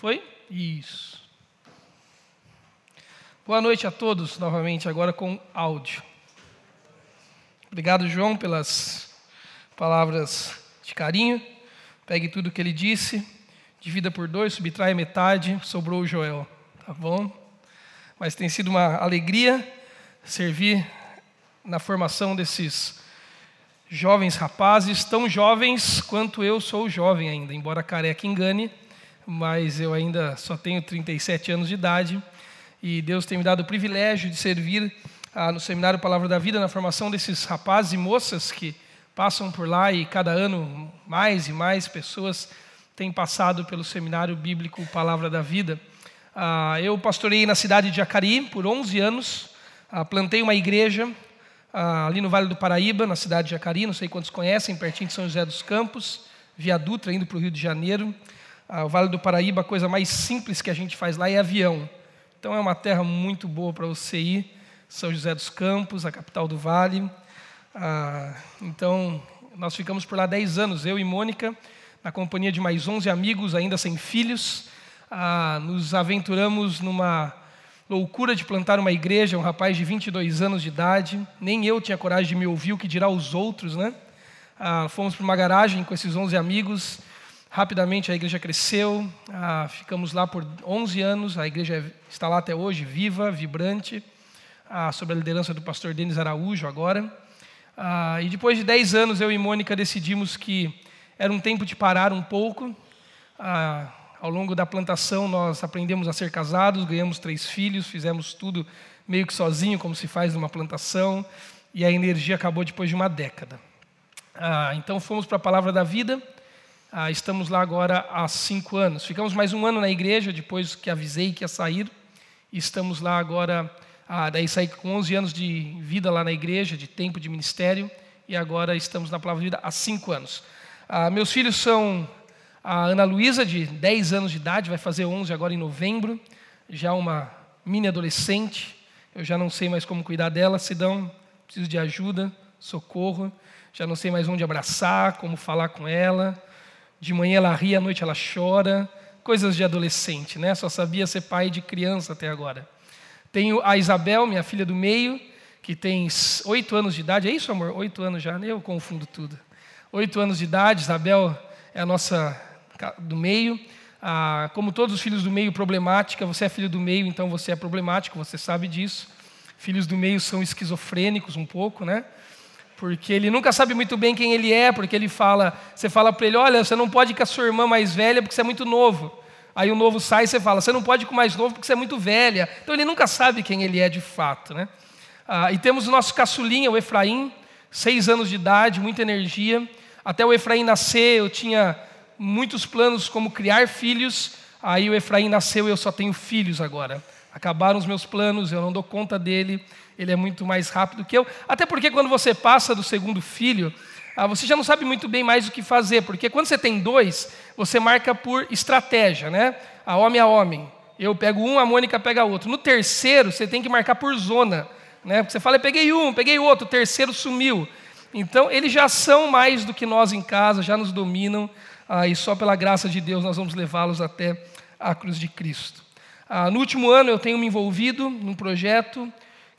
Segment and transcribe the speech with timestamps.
[0.00, 0.22] Foi?
[0.48, 1.20] Isso.
[3.44, 6.04] Boa noite a todos, novamente, agora com áudio.
[7.66, 9.12] Obrigado, João, pelas
[9.76, 11.42] palavras de carinho.
[12.06, 13.26] Pegue tudo que ele disse,
[13.80, 16.46] divida por dois, subtrai metade, sobrou o Joel,
[16.86, 17.28] tá bom?
[18.20, 19.66] Mas tem sido uma alegria
[20.22, 20.86] servir
[21.64, 23.00] na formação desses
[23.90, 28.70] jovens rapazes, tão jovens quanto eu sou jovem ainda, embora careca engane,
[29.30, 32.22] mas eu ainda só tenho 37 anos de idade
[32.82, 34.90] e Deus tem me dado o privilégio de servir
[35.34, 38.74] ah, no Seminário Palavra da Vida na formação desses rapazes e moças que
[39.14, 42.48] passam por lá e cada ano mais e mais pessoas
[42.96, 45.78] têm passado pelo Seminário Bíblico Palavra da Vida.
[46.34, 49.50] Ah, eu pastorei na cidade de Jacari por 11 anos,
[49.92, 51.06] ah, plantei uma igreja
[51.70, 55.08] ah, ali no Vale do Paraíba, na cidade de Jacari, não sei quantos conhecem, pertinho
[55.08, 56.22] de São José dos Campos,
[56.56, 58.14] via Dutra, indo para o Rio de Janeiro.
[58.70, 61.88] O Vale do Paraíba, a coisa mais simples que a gente faz lá é avião.
[62.38, 64.54] Então é uma terra muito boa para você ir,
[64.86, 67.10] São José dos Campos, a capital do Vale.
[67.74, 69.22] Ah, então,
[69.56, 71.56] nós ficamos por lá 10 anos, eu e Mônica,
[72.04, 74.66] na companhia de mais 11 amigos, ainda sem filhos.
[75.10, 77.32] Ah, nos aventuramos numa
[77.88, 81.96] loucura de plantar uma igreja, um rapaz de 22 anos de idade, nem eu tinha
[81.96, 83.94] coragem de me ouvir, o que dirá os outros, né?
[84.60, 87.00] Ah, fomos para uma garagem com esses 11 amigos,
[87.50, 92.54] rapidamente a igreja cresceu, ah, ficamos lá por 11 anos, a igreja está lá até
[92.54, 94.02] hoje, viva, vibrante,
[94.68, 97.10] ah, sob a liderança do pastor Denis Araújo agora.
[97.76, 100.74] Ah, e depois de 10 anos, eu e Mônica decidimos que
[101.18, 102.76] era um tempo de parar um pouco,
[103.38, 103.88] ah,
[104.20, 108.66] ao longo da plantação, nós aprendemos a ser casados, ganhamos três filhos, fizemos tudo
[109.06, 111.24] meio que sozinho, como se faz numa plantação,
[111.72, 113.58] e a energia acabou depois de uma década.
[114.34, 116.20] Ah, então fomos para a Palavra da Vida,
[116.90, 119.04] ah, estamos lá agora há cinco anos.
[119.04, 121.90] Ficamos mais um ano na igreja, depois que avisei que ia sair,
[122.50, 123.70] estamos lá agora,
[124.08, 127.90] ah, daí saí com 11 anos de vida lá na igreja, de tempo de ministério,
[128.26, 130.42] e agora estamos na Palavra da Vida há cinco anos.
[130.88, 132.08] Ah, meus filhos são
[132.64, 136.18] a Ana Luísa, de 10 anos de idade, vai fazer 11 agora em novembro,
[136.70, 137.30] já uma
[137.66, 138.74] mini adolescente.
[139.14, 141.10] Eu já não sei mais como cuidar dela, Sidão,
[141.44, 143.30] preciso de ajuda, socorro.
[143.74, 146.42] Já não sei mais onde abraçar, como falar com ela.
[147.00, 148.88] De manhã ela ri, à noite ela chora.
[149.22, 150.54] Coisas de adolescente, né?
[150.54, 152.68] Só sabia ser pai de criança até agora.
[153.30, 155.20] Tenho a Isabel, minha filha do meio,
[155.62, 156.08] que tem
[156.46, 157.28] oito anos de idade.
[157.28, 157.76] É isso, amor?
[157.76, 159.38] Oito anos já, eu confundo tudo.
[159.92, 161.36] Oito anos de idade, Isabel
[161.74, 162.40] é a nossa
[162.98, 163.58] do meio.
[164.00, 166.24] Ah, como todos os filhos do meio, problemática.
[166.24, 169.08] Você é filho do meio, então você é problemático, você sabe disso.
[169.58, 172.04] Filhos do meio são esquizofrênicos um pouco, né?
[172.78, 176.28] Porque ele nunca sabe muito bem quem ele é, porque ele fala, você fala para
[176.28, 178.44] ele, olha, você não pode ir com a sua irmã mais velha porque você é
[178.44, 179.12] muito novo.
[179.52, 181.54] Aí o novo sai e você fala, você não pode ir com o mais novo
[181.54, 182.48] porque você é muito velha.
[182.62, 184.68] Então ele nunca sabe quem ele é de fato, né?
[185.26, 187.32] Ah, e temos o nosso caçulinha, o Efraim,
[187.68, 189.68] seis anos de idade, muita energia.
[190.04, 191.76] Até o Efraim nascer, eu tinha
[192.16, 197.02] muitos planos como criar filhos, aí o Efraim nasceu e eu só tenho filhos agora.
[197.34, 199.64] Acabaram os meus planos, eu não dou conta dele,
[199.98, 201.26] ele é muito mais rápido que eu.
[201.48, 203.74] Até porque quando você passa do segundo filho,
[204.16, 206.78] ah, você já não sabe muito bem mais o que fazer, porque quando você tem
[206.78, 209.56] dois, você marca por estratégia, né?
[209.84, 210.70] A homem a homem.
[210.98, 212.48] Eu pego um, a Mônica pega outro.
[212.48, 214.68] No terceiro, você tem que marcar por zona.
[215.04, 215.22] Né?
[215.22, 217.68] Porque você fala, eu peguei um, peguei outro, o terceiro sumiu.
[218.12, 221.48] Então, eles já são mais do que nós em casa, já nos dominam,
[221.88, 224.44] ah, e só pela graça de Deus nós vamos levá-los até
[224.78, 225.82] a cruz de Cristo.
[226.28, 229.10] Ah, no último ano eu tenho me envolvido num projeto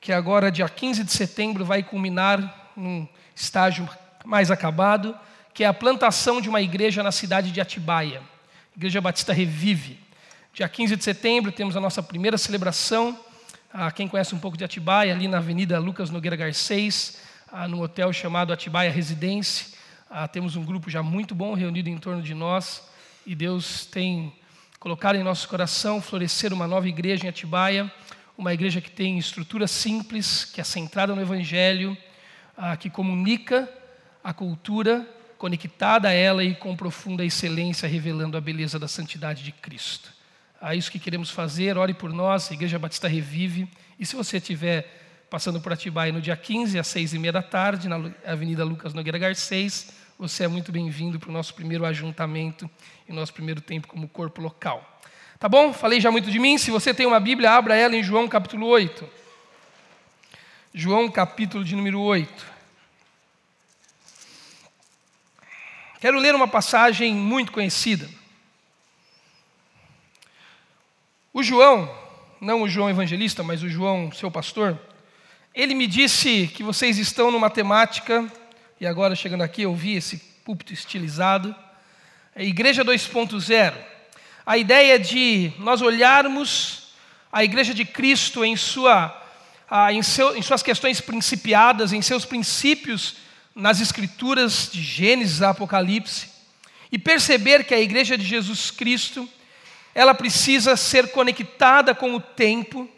[0.01, 3.87] que agora, dia 15 de setembro, vai culminar num estágio
[4.25, 5.17] mais acabado,
[5.53, 8.21] que é a plantação de uma igreja na cidade de Atibaia,
[8.75, 9.99] Igreja Batista Revive.
[10.53, 13.17] Dia 15 de setembro temos a nossa primeira celebração.
[13.73, 17.19] Ah, quem conhece um pouco de Atibaia, ali na Avenida Lucas Nogueira Garcês,
[17.51, 19.77] ah, no hotel chamado Atibaia Residência.
[20.09, 22.81] Ah, temos um grupo já muito bom reunido em torno de nós
[23.25, 24.33] e Deus tem
[24.79, 27.91] colocado em nosso coração florescer uma nova igreja em Atibaia,
[28.39, 31.97] uma igreja que tem estrutura simples, que é centrada no Evangelho,
[32.55, 33.69] ah, que comunica
[34.23, 35.05] a cultura
[35.37, 40.13] conectada a ela e com profunda excelência, revelando a beleza da santidade de Cristo.
[40.61, 43.67] É isso que queremos fazer, ore por nós, a Igreja Batista Revive.
[43.99, 47.41] E se você estiver passando por Atibaia no dia 15, às seis e meia da
[47.41, 52.69] tarde, na Avenida Lucas Nogueira Garcês, você é muito bem-vindo para o nosso primeiro ajuntamento
[53.05, 55.01] e nosso primeiro tempo como corpo local.
[55.39, 55.71] Tá bom?
[55.71, 56.57] Falei já muito de mim.
[56.57, 59.09] Se você tem uma Bíblia, abra ela em João capítulo 8.
[60.73, 62.45] João capítulo de número 8.
[66.01, 68.09] Quero ler uma passagem muito conhecida.
[71.31, 71.89] O João,
[72.41, 74.77] não o João evangelista, mas o João, seu pastor,
[75.55, 78.29] ele me disse que vocês estão numa temática,
[78.77, 81.55] e agora chegando aqui eu vi esse púlpito estilizado,
[82.35, 83.88] é Igreja 2.0.
[84.49, 86.87] A ideia de nós olharmos
[87.31, 89.15] a Igreja de Cristo em, sua,
[89.91, 93.17] em, seu, em suas questões principiadas, em seus princípios
[93.53, 96.29] nas Escrituras de Gênesis a Apocalipse,
[96.91, 99.29] e perceber que a Igreja de Jesus Cristo,
[99.93, 102.89] ela precisa ser conectada com o tempo,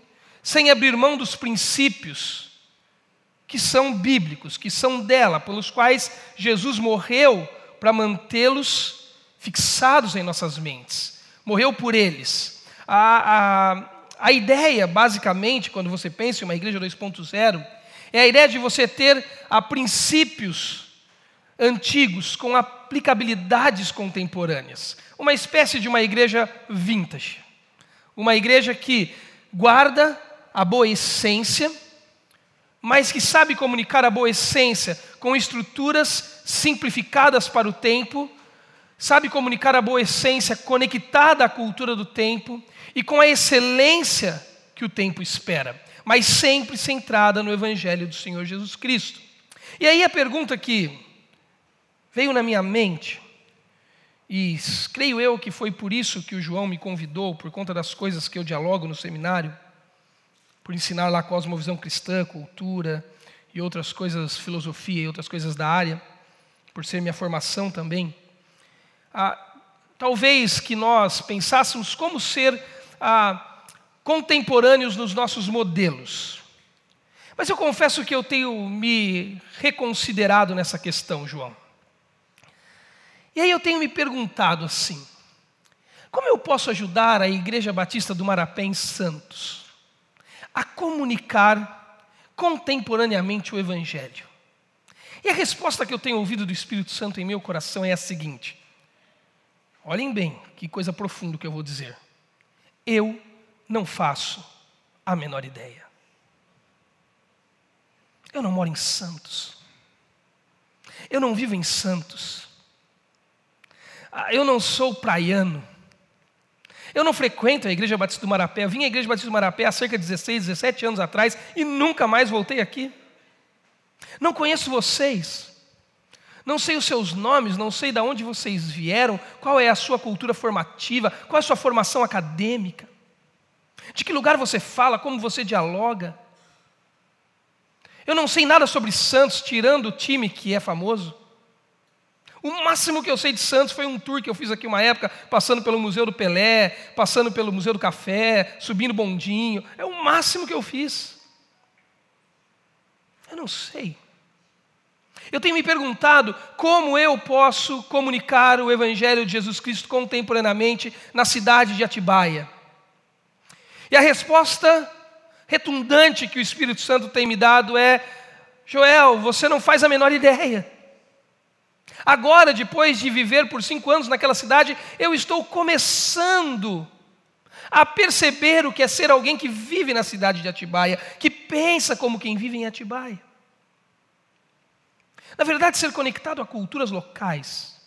[0.42, 2.52] sem abrir mão dos princípios
[3.46, 7.46] que são bíblicos, que são dela, pelos quais Jesus morreu
[7.78, 9.08] para mantê-los
[9.38, 11.20] fixados em nossas mentes.
[11.46, 12.64] Morreu por eles.
[12.88, 13.82] A,
[14.20, 17.66] a, a ideia, basicamente, quando você pensa em uma igreja 2.0,
[18.14, 20.88] é a ideia de você ter a princípios
[21.60, 24.98] antigos com aplicabilidades contemporâneas.
[25.18, 27.40] Uma espécie de uma igreja vintage.
[28.16, 29.16] Uma igreja que
[29.54, 30.20] guarda
[30.54, 31.72] a boa essência
[32.82, 38.30] mas que sabe comunicar a boa essência com estruturas simplificadas para o tempo,
[39.02, 42.62] sabe comunicar a boa essência conectada à cultura do tempo
[42.94, 44.46] e com a excelência
[44.76, 49.20] que o tempo espera, mas sempre centrada no Evangelho do Senhor Jesus Cristo.
[49.80, 51.00] E aí a pergunta que
[52.14, 53.20] veio na minha mente,
[54.30, 54.56] e
[54.94, 58.28] creio eu que foi por isso que o João me convidou, por conta das coisas
[58.28, 59.52] que eu dialogo no seminário
[60.64, 63.04] por ensinar lá cosmovisão cristã, cultura
[63.52, 66.00] e outras coisas, filosofia e outras coisas da área,
[66.72, 68.16] por ser minha formação também.
[69.14, 69.38] Ah,
[69.98, 72.62] talvez que nós pensássemos como ser
[73.00, 73.64] ah,
[74.04, 76.42] contemporâneos nos nossos modelos.
[77.38, 81.56] Mas eu confesso que eu tenho me reconsiderado nessa questão, João.
[83.36, 85.06] E aí eu tenho me perguntado assim:
[86.12, 89.62] como eu posso ajudar a Igreja Batista do Marapé em Santos?
[90.54, 94.30] a comunicar contemporaneamente o Evangelho?
[95.24, 97.98] E a resposta que eu tenho ouvido do Espírito Santo em meu coração é a
[97.98, 98.61] seguinte:
[99.84, 101.98] olhem bem, que coisa profunda que eu vou dizer.
[102.86, 103.22] Eu
[103.68, 104.44] não faço
[105.06, 105.86] a menor ideia.
[108.34, 109.58] Eu não moro em Santos.
[111.10, 112.48] Eu não vivo em Santos.
[114.12, 115.66] Ah, eu não sou praiano.
[116.94, 118.64] Eu não frequento a Igreja Batista do Marapé.
[118.64, 121.64] Eu vim à Igreja Batista do Marapé há cerca de 16, 17 anos atrás e
[121.64, 122.94] nunca mais voltei aqui.
[124.20, 125.51] Não conheço vocês.
[126.46, 130.00] Não sei os seus nomes, não sei de onde vocês vieram, qual é a sua
[130.00, 132.90] cultura formativa, qual é a sua formação acadêmica,
[133.94, 136.18] de que lugar você fala, como você dialoga.
[138.06, 141.16] Eu não sei nada sobre Santos, tirando o time que é famoso.
[142.44, 144.82] O máximo que eu sei de Santos foi um tour que eu fiz aqui uma
[144.82, 149.64] época, passando pelo Museu do Pelé, passando pelo Museu do Café, subindo bondinho.
[149.78, 151.22] É o máximo que eu fiz.
[153.30, 153.96] Eu não sei.
[155.32, 161.24] Eu tenho me perguntado como eu posso comunicar o Evangelho de Jesus Cristo contemporaneamente na
[161.24, 162.50] cidade de Atibaia.
[163.90, 164.90] E a resposta
[165.48, 168.04] retundante que o Espírito Santo tem me dado é:
[168.66, 170.70] Joel, você não faz a menor ideia.
[172.06, 176.88] Agora, depois de viver por cinco anos naquela cidade, eu estou começando
[177.70, 181.96] a perceber o que é ser alguém que vive na cidade de Atibaia, que pensa
[181.96, 183.31] como quem vive em Atibaia.
[185.38, 187.80] Na verdade, ser conectado a culturas locais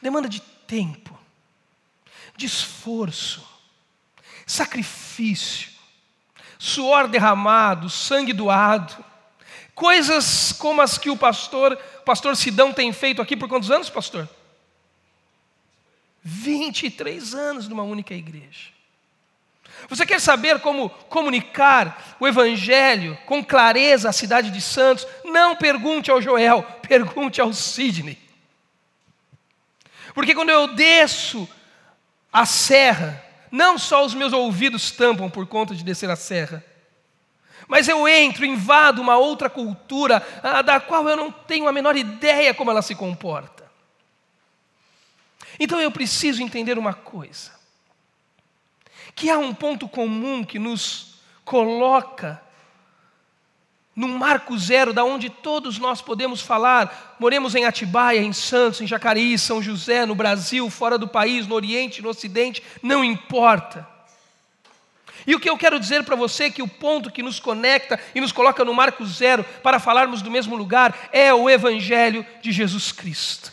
[0.00, 1.18] demanda de tempo,
[2.36, 3.46] de esforço,
[4.46, 5.70] sacrifício,
[6.58, 9.04] suor derramado, sangue doado,
[9.74, 14.28] coisas como as que o pastor pastor Sidão tem feito aqui por quantos anos, pastor?
[16.22, 18.70] 23 anos numa única igreja.
[19.88, 25.06] Você quer saber como comunicar o Evangelho com clareza à cidade de Santos?
[25.38, 28.18] Não pergunte ao Joel, pergunte ao Sidney.
[30.12, 31.48] Porque quando eu desço
[32.32, 36.64] a serra, não só os meus ouvidos tampam por conta de descer a serra,
[37.68, 41.96] mas eu entro, invado uma outra cultura, ah, da qual eu não tenho a menor
[41.96, 43.70] ideia como ela se comporta.
[45.60, 47.52] Então eu preciso entender uma coisa:
[49.14, 52.42] que há um ponto comum que nos coloca
[53.98, 58.86] num marco zero, da onde todos nós podemos falar, moremos em Atibaia, em Santos, em
[58.86, 63.84] Jacareí, São José, no Brasil, fora do país, no Oriente, no Ocidente, não importa.
[65.26, 67.98] E o que eu quero dizer para você é que o ponto que nos conecta
[68.14, 72.52] e nos coloca no marco zero para falarmos do mesmo lugar é o Evangelho de
[72.52, 73.50] Jesus Cristo.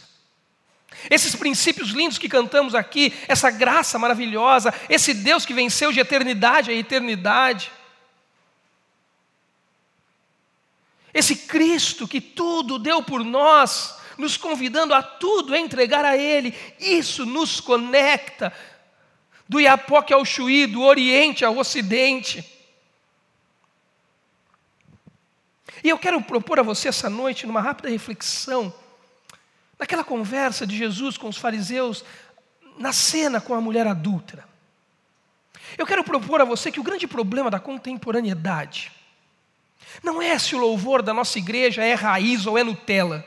[1.09, 6.69] Esses princípios lindos que cantamos aqui, essa graça maravilhosa, esse Deus que venceu de eternidade
[6.69, 7.71] a eternidade.
[11.15, 16.53] Esse Cristo que tudo deu por nós, nos convidando a tudo a entregar a Ele,
[16.77, 18.51] isso nos conecta
[19.47, 22.43] do Iapoque ao Chuí, do Oriente ao Ocidente.
[25.81, 28.73] E eu quero propor a você essa noite, numa rápida reflexão,
[29.79, 32.03] naquela conversa de Jesus com os fariseus,
[32.77, 34.45] na cena com a mulher adúltera.
[35.77, 38.91] Eu quero propor a você que o grande problema da contemporaneidade
[40.03, 43.25] não é se o louvor da nossa igreja é raiz ou é Nutella.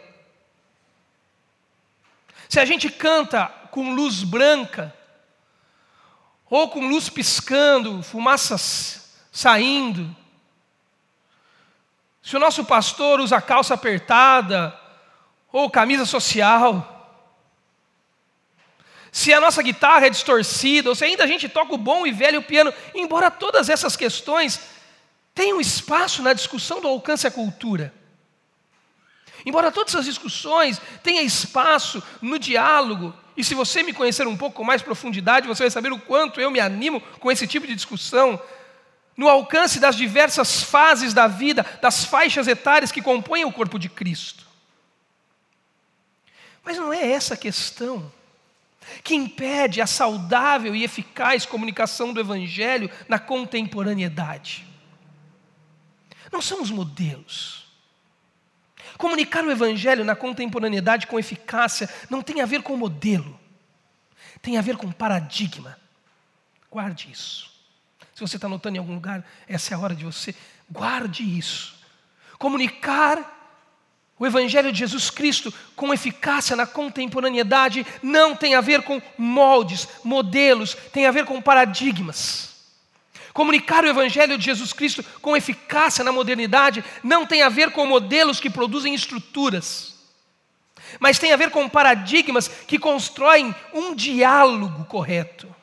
[2.49, 4.95] Se a gente canta com luz branca,
[6.49, 10.17] ou com luz piscando, fumaças saindo,
[12.23, 14.79] se o nosso pastor usa calça apertada,
[15.53, 16.95] ou camisa social,
[19.11, 22.13] se a nossa guitarra é distorcida, ou se ainda a gente toca o bom e
[22.13, 24.61] velho piano, embora todas essas questões
[25.39, 27.95] tenham espaço na discussão do alcance à cultura.
[29.47, 34.57] Embora todas essas discussões tenham espaço no diálogo, e se você me conhecer um pouco
[34.57, 37.77] com mais profundidade, você vai saber o quanto eu me animo com esse tipo de
[37.77, 38.43] discussão,
[39.17, 43.89] no alcance das diversas fases da vida, das faixas etárias que compõem o corpo de
[43.89, 44.45] Cristo.
[46.65, 48.13] Mas não é essa questão
[49.05, 54.68] que impede a saudável e eficaz comunicação do Evangelho na contemporaneidade.
[56.33, 57.67] Não são os modelos.
[58.97, 63.39] Comunicar o Evangelho na contemporaneidade com eficácia não tem a ver com modelo,
[64.43, 65.79] tem a ver com paradigma.
[66.71, 67.51] Guarde isso.
[68.15, 70.35] Se você está anotando em algum lugar, essa é a hora de você.
[70.69, 71.77] Guarde isso.
[72.39, 73.37] Comunicar
[74.19, 79.89] o Evangelho de Jesus Cristo, com eficácia na contemporaneidade, não tem a ver com moldes,
[80.03, 82.48] modelos, tem a ver com paradigmas.
[83.39, 87.87] Comunicar o Evangelho de Jesus Cristo com eficácia na modernidade não tem a ver com
[87.87, 89.95] modelos que produzem estruturas,
[90.99, 95.55] mas tem a ver com paradigmas que constroem um diálogo correto.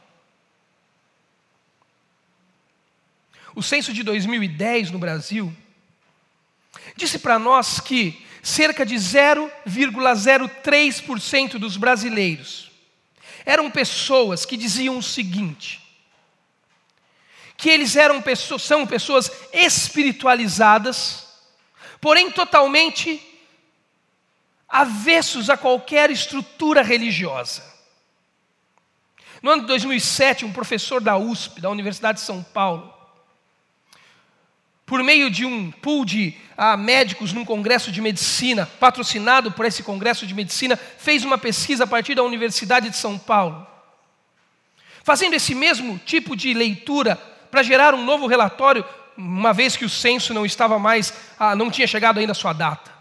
[3.53, 5.53] O censo de 2010 no Brasil
[6.95, 12.71] disse para nós que cerca de 0,03% dos brasileiros
[13.45, 15.84] eram pessoas que diziam o seguinte:
[17.57, 21.27] que eles eram pessoas, são pessoas espiritualizadas,
[22.01, 23.21] porém totalmente
[24.67, 27.63] avessos a qualquer estrutura religiosa.
[29.41, 32.93] No ano de 2007, um professor da USP, da Universidade de São Paulo,
[34.85, 39.81] por meio de um pool de ah, médicos num congresso de medicina, patrocinado por esse
[39.81, 43.65] congresso de medicina, fez uma pesquisa a partir da Universidade de São Paulo.
[45.03, 47.19] Fazendo esse mesmo tipo de leitura
[47.55, 48.83] para gerar um novo relatório,
[49.15, 52.51] uma vez que o censo não estava mais, ah, não tinha chegado ainda a sua
[52.51, 52.91] data.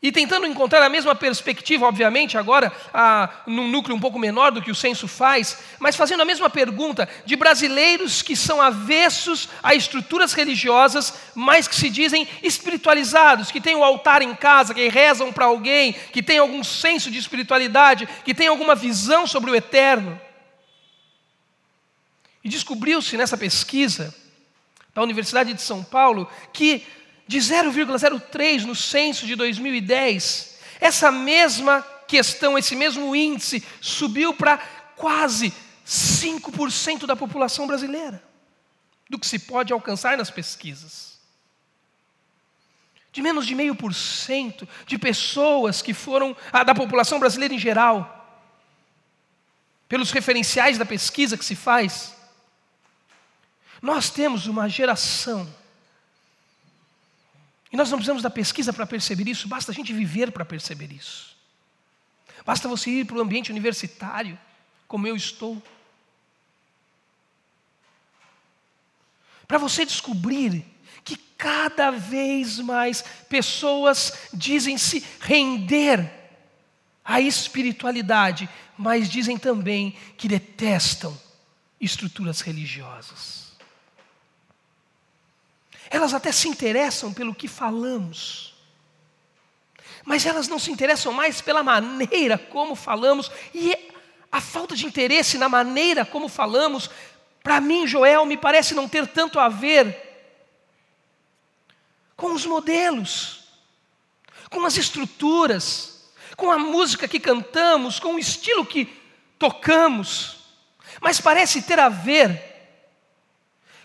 [0.00, 4.62] E tentando encontrar a mesma perspectiva, obviamente, agora ah, num núcleo um pouco menor do
[4.62, 9.74] que o censo faz, mas fazendo a mesma pergunta de brasileiros que são avessos a
[9.74, 15.32] estruturas religiosas, mas que se dizem espiritualizados, que têm o altar em casa, que rezam
[15.32, 20.27] para alguém, que têm algum senso de espiritualidade, que têm alguma visão sobre o eterno.
[22.48, 24.14] E descobriu-se nessa pesquisa
[24.94, 26.82] da Universidade de São Paulo que
[27.26, 34.56] de 0,03 no censo de 2010, essa mesma questão, esse mesmo índice subiu para
[34.96, 35.52] quase
[35.86, 38.24] 5% da população brasileira,
[39.10, 41.18] do que se pode alcançar nas pesquisas.
[43.12, 47.58] De menos de meio por cento de pessoas que foram, ah, da população brasileira em
[47.58, 48.14] geral,
[49.86, 52.16] pelos referenciais da pesquisa que se faz,
[53.80, 55.48] nós temos uma geração
[57.72, 60.90] e nós não precisamos da pesquisa para perceber isso, basta a gente viver para perceber
[60.92, 61.36] isso.
[62.44, 64.38] Basta você ir para o ambiente universitário,
[64.86, 65.62] como eu estou.
[69.46, 70.64] Para você descobrir
[71.04, 76.10] que cada vez mais pessoas dizem se render
[77.04, 81.18] à espiritualidade, mas dizem também que detestam
[81.78, 83.47] estruturas religiosas.
[85.90, 88.54] Elas até se interessam pelo que falamos,
[90.04, 93.74] mas elas não se interessam mais pela maneira como falamos, e
[94.30, 96.90] a falta de interesse na maneira como falamos,
[97.42, 100.08] para mim, Joel, me parece não ter tanto a ver
[102.16, 103.44] com os modelos,
[104.50, 108.86] com as estruturas, com a música que cantamos, com o estilo que
[109.38, 110.36] tocamos,
[111.00, 112.47] mas parece ter a ver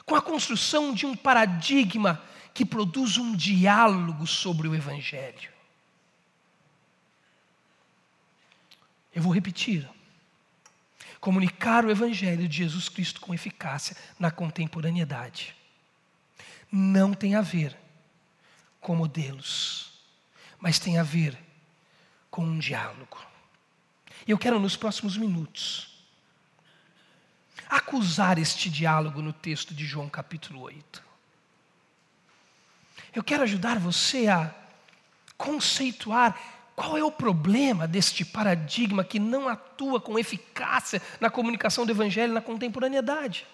[0.06, 2.22] com a construção de um paradigma
[2.54, 5.50] que produz um diálogo sobre o Evangelho.
[9.14, 9.90] Eu vou repetir.
[11.20, 15.56] Comunicar o Evangelho de Jesus Cristo com eficácia na contemporaneidade
[16.70, 17.78] não tem a ver
[18.82, 19.94] com modelos,
[20.60, 21.38] mas tem a ver
[22.32, 23.24] com um diálogo.
[24.28, 25.93] Eu quero, nos próximos minutos,
[27.74, 31.04] acusar este diálogo no texto de João capítulo 8.
[33.16, 34.54] Eu quero ajudar você a
[35.36, 36.40] conceituar
[36.76, 42.32] qual é o problema deste paradigma que não atua com eficácia na comunicação do Evangelho
[42.32, 43.48] na contemporaneidade.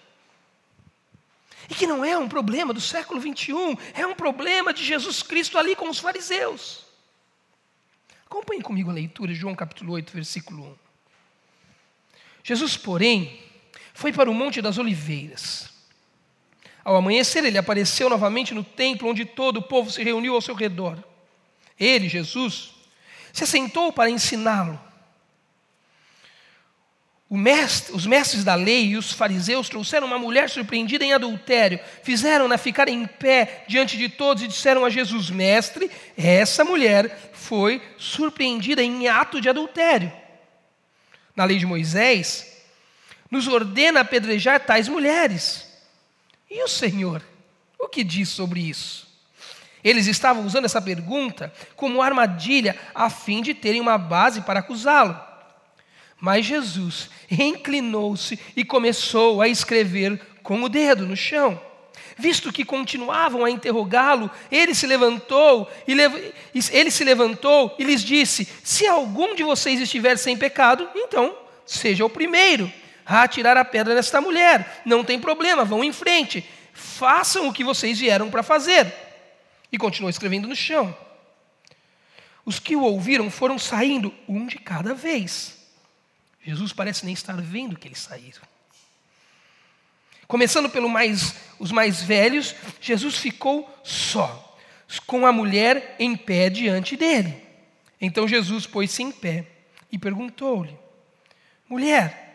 [1.69, 5.57] E que não é um problema do século 21, é um problema de Jesus Cristo
[5.57, 6.85] ali com os fariseus.
[8.25, 10.75] Acompanhe comigo a leitura, João capítulo 8, versículo 1.
[12.43, 13.48] Jesus, porém,
[13.99, 15.69] foi para o Monte das Oliveiras.
[16.85, 20.55] Ao amanhecer, ele apareceu novamente no templo, onde todo o povo se reuniu ao seu
[20.55, 21.03] redor.
[21.77, 22.71] Ele, Jesus,
[23.33, 24.79] se assentou para ensiná-lo.
[27.29, 32.57] Mestre, os mestres da lei e os fariseus trouxeram uma mulher surpreendida em adultério, fizeram-na
[32.57, 38.81] ficar em pé diante de todos e disseram a Jesus: Mestre, essa mulher foi surpreendida
[38.81, 40.09] em ato de adultério.
[41.35, 42.58] Na lei de Moisés,
[43.29, 45.67] nos ordena apedrejar tais mulheres.
[46.49, 47.21] E o Senhor,
[47.77, 49.07] o que diz sobre isso?
[49.83, 55.19] Eles estavam usando essa pergunta como armadilha a fim de terem uma base para acusá-lo.
[56.19, 61.61] Mas Jesus inclinou-se e começou a escrever com o dedo no chão.
[62.17, 65.93] Visto que continuavam a interrogá-lo, ele se levantou e
[66.73, 71.33] ele se levantou e lhes disse: Se algum de vocês estiver sem pecado, então
[71.65, 72.69] seja o primeiro
[73.09, 74.81] atirar a pedra nesta mulher.
[74.85, 76.47] Não tem problema, vão em frente.
[76.73, 78.93] Façam o que vocês vieram para fazer.
[79.71, 80.95] E continuou escrevendo no chão.
[82.45, 85.57] Os que o ouviram foram saindo, um de cada vez.
[86.43, 88.41] Jesus parece nem estar vendo que eles saíram.
[90.27, 94.57] Começando pelos mais, os mais velhos, Jesus ficou só,
[95.07, 97.35] com a mulher em pé diante dele.
[97.99, 99.45] Então Jesus pôs-se em pé
[99.91, 100.77] e perguntou-lhe:
[101.67, 102.28] Mulher,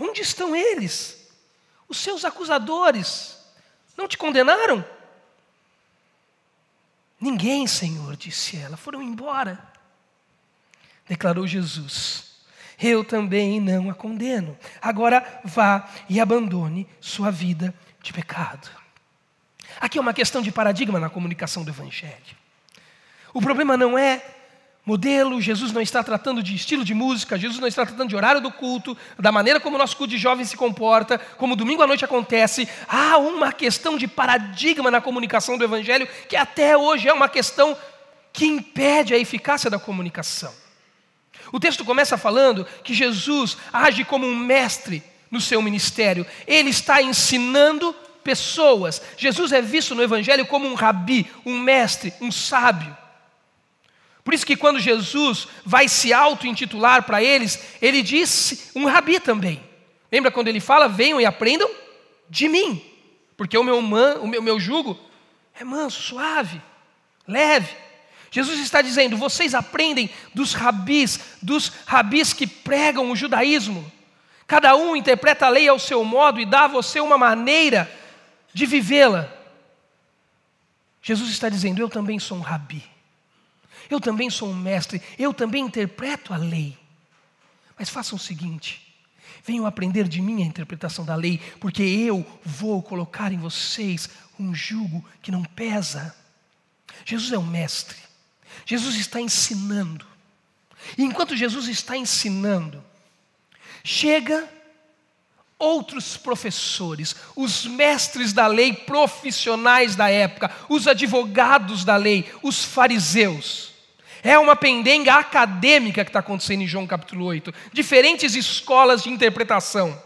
[0.00, 1.28] onde estão eles?
[1.88, 3.38] Os seus acusadores
[3.96, 4.84] não te condenaram?
[7.20, 9.58] Ninguém, Senhor, disse ela, foram embora.
[11.08, 12.26] Declarou Jesus:
[12.78, 14.56] eu também não a condeno.
[14.82, 18.68] Agora vá e abandone sua vida de pecado.
[19.80, 22.36] Aqui é uma questão de paradigma na comunicação do Evangelho.
[23.32, 24.35] O problema não é
[24.86, 28.40] modelo, Jesus não está tratando de estilo de música, Jesus não está tratando de horário
[28.40, 31.88] do culto, da maneira como o nosso culto de jovens se comporta, como domingo à
[31.88, 32.68] noite acontece.
[32.86, 37.76] Há uma questão de paradigma na comunicação do Evangelho que até hoje é uma questão
[38.32, 40.54] que impede a eficácia da comunicação.
[41.50, 46.24] O texto começa falando que Jesus age como um mestre no seu ministério.
[46.46, 49.02] Ele está ensinando pessoas.
[49.16, 52.96] Jesus é visto no Evangelho como um rabi, um mestre, um sábio.
[54.26, 59.62] Por isso que quando Jesus vai se auto-intitular para eles, ele diz um rabi também.
[60.10, 61.70] Lembra quando ele fala, venham e aprendam
[62.28, 62.82] de mim,
[63.36, 64.98] porque o meu, man, o meu, meu jugo
[65.54, 66.60] é manso, suave,
[67.24, 67.72] leve.
[68.28, 73.92] Jesus está dizendo: vocês aprendem dos rabis, dos rabis que pregam o judaísmo.
[74.44, 77.88] Cada um interpreta a lei ao seu modo e dá a você uma maneira
[78.52, 79.32] de vivê-la.
[81.00, 82.95] Jesus está dizendo: eu também sou um rabi.
[83.88, 86.76] Eu também sou um mestre, eu também interpreto a lei.
[87.78, 88.94] Mas façam o seguinte:
[89.44, 94.54] venham aprender de mim a interpretação da lei, porque eu vou colocar em vocês um
[94.54, 96.14] jugo que não pesa.
[97.04, 97.96] Jesus é o mestre.
[98.64, 100.06] Jesus está ensinando.
[100.96, 102.82] E enquanto Jesus está ensinando,
[103.84, 104.48] chega
[105.58, 113.75] outros professores, os mestres da lei profissionais da época, os advogados da lei, os fariseus.
[114.26, 120.02] É uma pendenga acadêmica que está acontecendo em João capítulo 8, diferentes escolas de interpretação.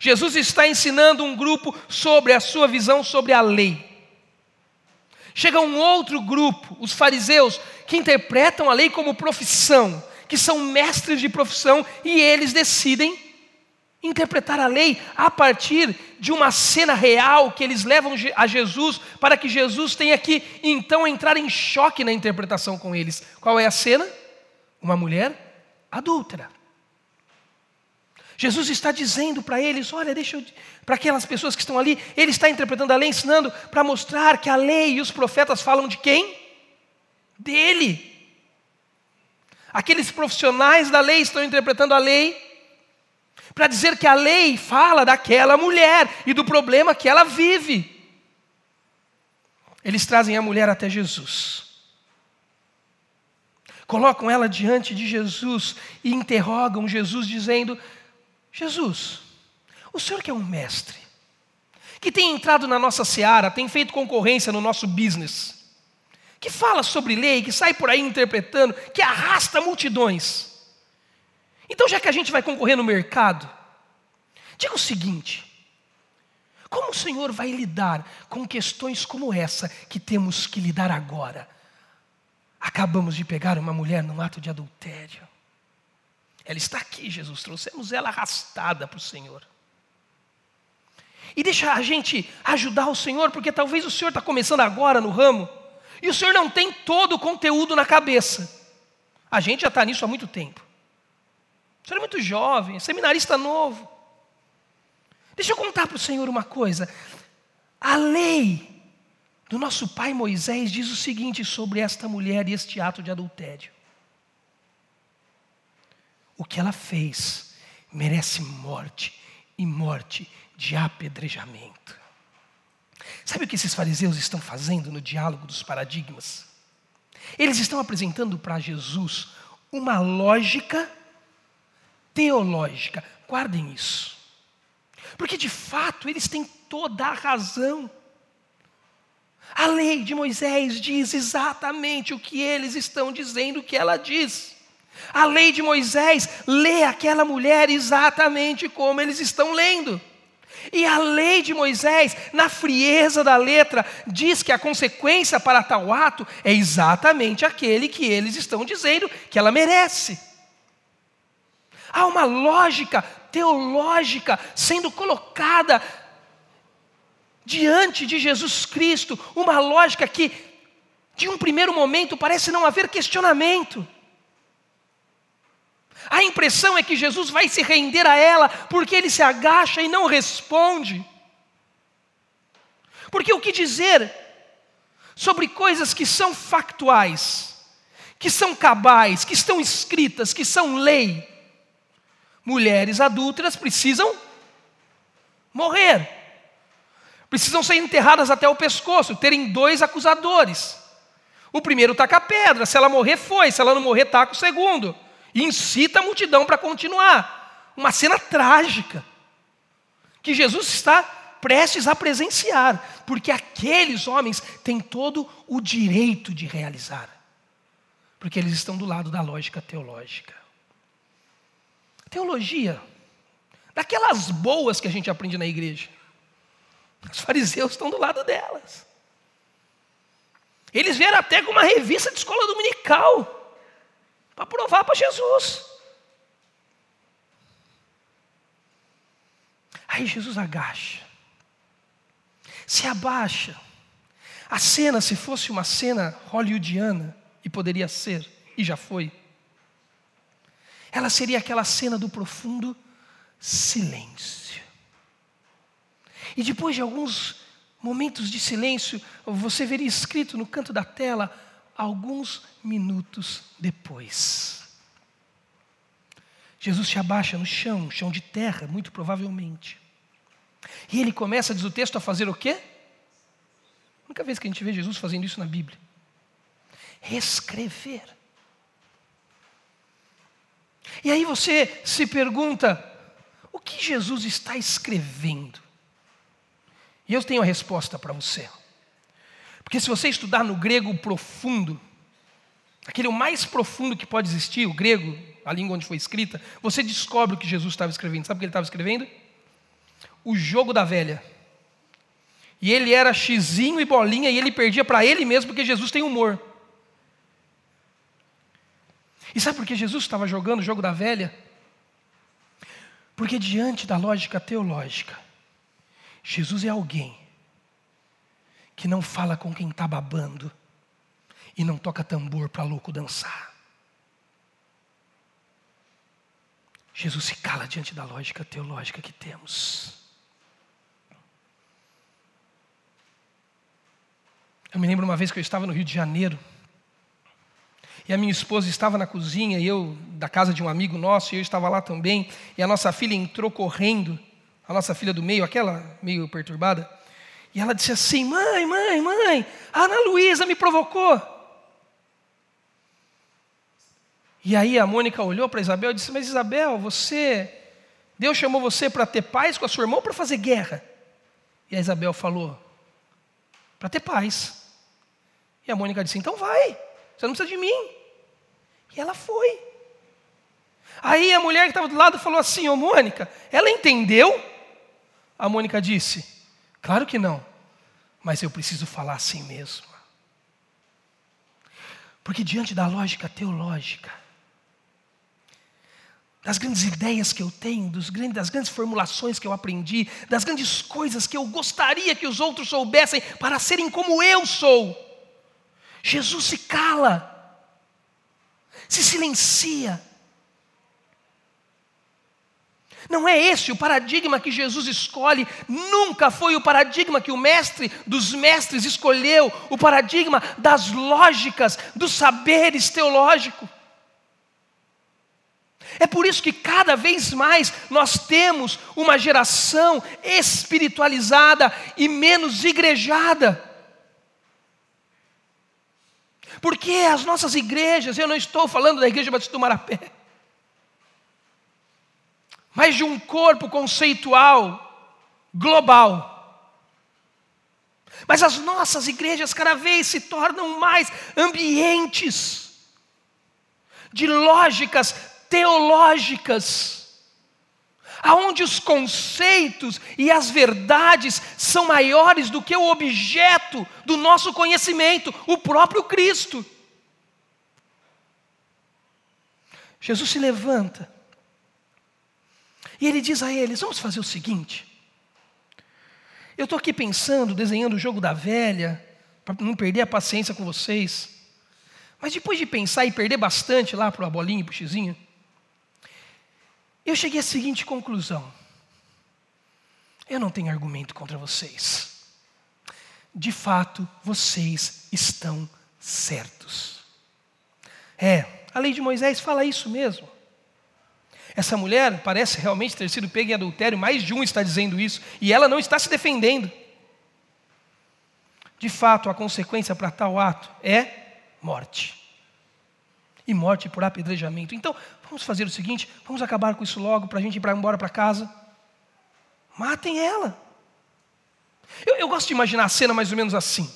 [0.00, 3.88] Jesus está ensinando um grupo sobre a sua visão sobre a lei.
[5.32, 11.20] Chega um outro grupo, os fariseus, que interpretam a lei como profissão, que são mestres
[11.20, 13.16] de profissão e eles decidem
[14.02, 19.36] interpretar a lei a partir de uma cena real que eles levam a Jesus para
[19.36, 23.22] que Jesus tenha que então entrar em choque na interpretação com eles.
[23.40, 24.06] Qual é a cena?
[24.86, 26.48] uma mulher adúltera.
[28.36, 30.44] Jesus está dizendo para eles: olha, deixa eu.
[30.84, 34.48] Para aquelas pessoas que estão ali, ele está interpretando a lei, ensinando para mostrar que
[34.48, 36.36] a lei e os profetas falam de quem?
[37.38, 38.14] Dele.
[39.72, 42.45] Aqueles profissionais da lei estão interpretando a lei
[43.56, 47.90] para dizer que a lei fala daquela mulher e do problema que ela vive.
[49.82, 51.64] Eles trazem a mulher até Jesus.
[53.86, 57.78] Colocam ela diante de Jesus e interrogam Jesus, dizendo:
[58.52, 59.20] Jesus,
[59.90, 60.98] o senhor que é um mestre,
[61.98, 65.64] que tem entrado na nossa seara, tem feito concorrência no nosso business,
[66.38, 70.55] que fala sobre lei, que sai por aí interpretando, que arrasta multidões.
[71.68, 73.48] Então, já que a gente vai concorrer no mercado,
[74.56, 75.44] diga o seguinte:
[76.68, 81.48] como o Senhor vai lidar com questões como essa que temos que lidar agora?
[82.60, 85.26] Acabamos de pegar uma mulher num ato de adultério.
[86.44, 87.42] Ela está aqui, Jesus.
[87.42, 89.46] Trouxemos ela arrastada para o Senhor.
[91.36, 95.10] E deixa a gente ajudar o Senhor, porque talvez o Senhor está começando agora no
[95.10, 95.48] ramo,
[96.02, 98.64] e o Senhor não tem todo o conteúdo na cabeça.
[99.30, 100.65] A gente já está nisso há muito tempo.
[101.86, 103.88] O Senhor é muito jovem, seminarista novo.
[105.34, 106.92] Deixa eu contar para o Senhor uma coisa.
[107.80, 108.82] A lei
[109.48, 113.76] do nosso pai Moisés diz o seguinte sobre esta mulher e este ato de adultério
[116.36, 117.54] o que ela fez
[117.92, 119.18] merece morte
[119.56, 121.98] e morte de apedrejamento.
[123.24, 126.46] Sabe o que esses fariseus estão fazendo no diálogo dos paradigmas?
[127.38, 129.28] Eles estão apresentando para Jesus
[129.72, 130.90] uma lógica
[132.16, 133.04] teológica.
[133.28, 134.16] Guardem isso.
[135.18, 137.90] Porque de fato eles têm toda a razão.
[139.54, 144.56] A lei de Moisés diz exatamente o que eles estão dizendo que ela diz.
[145.12, 150.00] A lei de Moisés lê aquela mulher exatamente como eles estão lendo.
[150.72, 155.92] E a lei de Moisés, na frieza da letra, diz que a consequência para tal
[155.92, 160.25] ato é exatamente aquele que eles estão dizendo que ela merece.
[161.96, 163.00] Há uma lógica
[163.32, 165.82] teológica sendo colocada
[167.42, 170.30] diante de Jesus Cristo, uma lógica que,
[171.16, 173.88] de um primeiro momento, parece não haver questionamento.
[176.10, 179.88] A impressão é que Jesus vai se render a ela porque ele se agacha e
[179.88, 181.02] não responde.
[183.10, 184.12] Porque o que dizer
[185.14, 187.56] sobre coisas que são factuais,
[188.18, 191.35] que são cabais, que estão escritas, que são lei?
[192.46, 194.14] Mulheres adúlteras precisam
[195.52, 196.08] morrer,
[197.28, 200.78] precisam ser enterradas até o pescoço, terem dois acusadores.
[201.52, 204.36] O primeiro taca a pedra, se ela morrer, foi, se ela não morrer, taca o
[204.36, 204.94] segundo
[205.34, 207.72] e incita a multidão para continuar.
[207.76, 209.04] Uma cena trágica
[210.22, 211.02] que Jesus está
[211.40, 217.08] prestes a presenciar, porque aqueles homens têm todo o direito de realizar,
[218.20, 220.45] porque eles estão do lado da lógica teológica.
[222.10, 222.80] Teologia,
[223.74, 225.88] daquelas boas que a gente aprende na igreja,
[227.10, 228.86] os fariseus estão do lado delas.
[230.72, 233.56] Eles vieram até com uma revista de escola dominical
[234.34, 235.64] para provar para Jesus.
[239.88, 241.02] Aí Jesus agacha,
[242.66, 243.58] se abaixa.
[244.48, 247.16] A cena, se fosse uma cena hollywoodiana,
[247.46, 249.12] e poderia ser, e já foi,
[250.90, 252.76] ela seria aquela cena do profundo
[253.38, 254.62] silêncio.
[256.36, 257.36] E depois de alguns
[257.82, 261.34] momentos de silêncio, você veria escrito no canto da tela
[261.76, 264.66] alguns minutos depois.
[266.58, 269.78] Jesus se abaixa no chão, chão de terra, muito provavelmente.
[270.92, 272.60] E ele começa, diz o texto, a fazer o quê?
[274.04, 275.78] A única vez que a gente vê Jesus fazendo isso na Bíblia.
[277.00, 278.15] Reescrever.
[281.02, 282.82] E aí você se pergunta:
[283.52, 285.60] o que Jesus está escrevendo?
[287.08, 288.48] E eu tenho a resposta para você.
[289.62, 291.80] Porque se você estudar no grego profundo,
[292.86, 296.82] aquele o mais profundo que pode existir, o grego, a língua onde foi escrita, você
[296.82, 298.26] descobre o que Jesus estava escrevendo.
[298.26, 299.06] Sabe o que ele estava escrevendo?
[300.24, 301.22] O jogo da velha.
[302.60, 306.02] E ele era xizinho e bolinha e ele perdia para ele mesmo porque Jesus tem
[306.02, 306.40] humor.
[309.34, 311.34] E sabe por que Jesus estava jogando o jogo da velha?
[313.14, 315.18] Porque diante da lógica teológica,
[316.22, 317.18] Jesus é alguém
[318.74, 320.52] que não fala com quem está babando
[321.56, 323.54] e não toca tambor para louco dançar.
[326.92, 329.94] Jesus se cala diante da lógica teológica que temos.
[334.72, 336.38] Eu me lembro uma vez que eu estava no Rio de Janeiro,
[338.08, 341.34] e a minha esposa estava na cozinha, e eu, da casa de um amigo nosso,
[341.34, 344.18] e eu estava lá também, e a nossa filha entrou correndo,
[344.68, 346.88] a nossa filha do meio, aquela meio perturbada,
[347.56, 351.20] e ela disse assim: Mãe, mãe, mãe, a Ana Luísa me provocou.
[354.44, 357.50] E aí a Mônica olhou para Isabel e disse: Mas Isabel, você,
[358.18, 360.84] Deus chamou você para ter paz com a sua irmã ou para fazer guerra?
[361.70, 362.56] E a Isabel falou:
[363.78, 364.62] Para ter paz.
[365.66, 366.78] E a Mônica disse: Então vai,
[367.16, 367.90] você não precisa de mim.
[368.96, 369.60] E ela foi.
[371.02, 374.42] Aí a mulher que estava do lado falou assim: Ô Mônica, ela entendeu?
[375.38, 376.24] A Mônica disse:
[376.80, 377.44] Claro que não,
[378.22, 379.86] mas eu preciso falar assim mesmo.
[382.24, 384.12] Porque diante da lógica teológica,
[386.42, 390.80] das grandes ideias que eu tenho, grandes, das grandes formulações que eu aprendi, das grandes
[390.80, 395.05] coisas que eu gostaria que os outros soubessem para serem como eu sou.
[396.06, 397.60] Jesus se cala,
[398.88, 400.00] se silencia.
[403.10, 407.90] Não é esse o paradigma que Jesus escolhe, nunca foi o paradigma que o mestre
[408.06, 413.68] dos mestres escolheu, o paradigma das lógicas, dos saberes teológicos.
[415.98, 423.65] É por isso que cada vez mais nós temos uma geração espiritualizada e menos igrejada.
[426.60, 430.12] Porque as nossas igrejas, eu não estou falando da Igreja Batista do Marapé,
[432.74, 435.10] mas de um corpo conceitual,
[435.54, 436.34] global.
[438.26, 442.66] Mas as nossas igrejas cada vez se tornam mais ambientes
[444.12, 445.14] de lógicas
[445.48, 447.05] teológicas,
[448.26, 455.32] aonde os conceitos e as verdades são maiores do que o objeto do nosso conhecimento,
[455.46, 456.66] o próprio Cristo.
[460.00, 461.10] Jesus se levanta
[463.00, 464.84] e ele diz a eles: Vamos fazer o seguinte.
[466.58, 469.04] Eu estou aqui pensando, desenhando o jogo da velha,
[469.44, 471.28] para não perder a paciência com vocês.
[472.20, 475.16] Mas depois de pensar e perder bastante lá para a bolinha e para o xizinho,
[477.06, 478.52] eu cheguei à seguinte conclusão:
[480.28, 482.16] eu não tenho argumento contra vocês.
[483.34, 485.68] De fato, vocês estão
[486.00, 487.04] certos.
[488.18, 490.28] É, a lei de Moisés fala isso mesmo.
[491.54, 495.22] Essa mulher parece realmente ter sido pega em adultério, mais de um está dizendo isso,
[495.40, 496.70] e ela não está se defendendo.
[498.78, 502.14] De fato, a consequência para tal ato é morte
[503.46, 504.74] e morte por apedrejamento.
[504.74, 504.94] Então,
[505.28, 508.08] vamos fazer o seguinte: vamos acabar com isso logo para a gente ir embora para
[508.08, 508.50] casa.
[509.76, 510.58] Matem ela.
[512.04, 513.90] Eu, eu, gosto de imaginar a cena mais ou menos assim: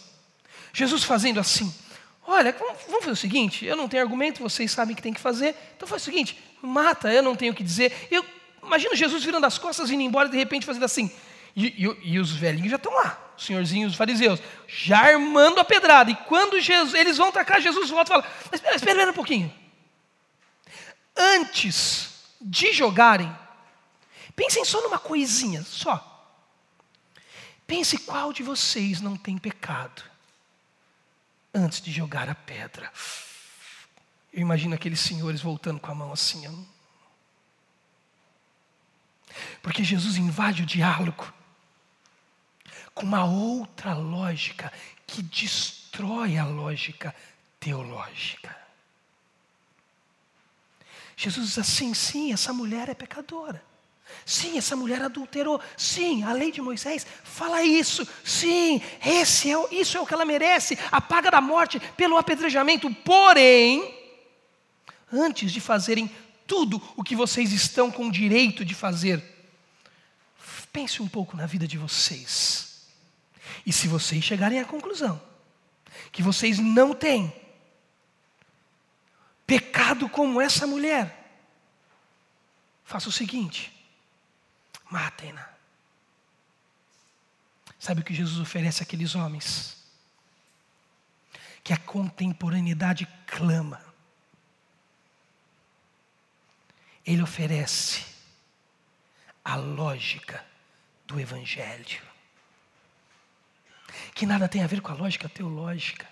[0.73, 1.73] Jesus fazendo assim.
[2.27, 2.55] Olha,
[2.87, 5.55] vamos fazer o seguinte: eu não tenho argumento, vocês sabem o que tem que fazer,
[5.77, 8.09] então faz o seguinte: mata, eu não tenho o que dizer.
[8.11, 8.25] Eu
[8.63, 11.11] imagino Jesus virando as costas, indo embora e de repente fazendo assim.
[11.57, 15.65] E, e, e os velhinhos já estão lá, os senhorzinhos, os fariseus, já armando a
[15.65, 16.11] pedrada.
[16.11, 19.15] E quando Jesus, eles vão atacar, Jesus volta e fala: Mas espera, espera, espera um
[19.15, 19.60] pouquinho.
[21.21, 22.09] Antes
[22.41, 23.31] de jogarem,
[24.35, 26.07] pensem só numa coisinha, só.
[27.67, 30.03] Pense qual de vocês não tem pecado
[31.53, 32.91] antes de jogar a pedra.
[34.33, 36.67] Eu imagino aqueles senhores voltando com a mão assim.
[39.63, 41.31] Porque Jesus invade o diálogo
[42.95, 44.73] com uma outra lógica
[45.07, 47.15] que destrói a lógica
[47.59, 48.57] teológica.
[51.21, 53.63] Jesus diz assim: sim, essa mulher é pecadora.
[54.25, 55.61] Sim, essa mulher adulterou.
[55.77, 58.09] Sim, a lei de Moisés fala isso.
[58.25, 62.93] Sim, esse é, isso é o que ela merece a paga da morte pelo apedrejamento.
[63.05, 63.95] Porém,
[65.13, 66.11] antes de fazerem
[66.47, 69.23] tudo o que vocês estão com direito de fazer,
[70.73, 72.89] pense um pouco na vida de vocês.
[73.67, 75.21] E se vocês chegarem à conclusão
[76.11, 77.31] que vocês não têm
[79.51, 81.29] pecado como essa mulher,
[82.85, 83.73] faça o seguinte:
[84.89, 85.45] matem-na.
[87.77, 89.77] Sabe o que Jesus oferece àqueles homens?
[91.65, 93.85] Que a contemporaneidade clama.
[97.05, 98.07] Ele oferece
[99.45, 100.47] a lógica
[101.07, 102.09] do Evangelho
[104.15, 106.07] que nada tem a ver com a lógica teológica.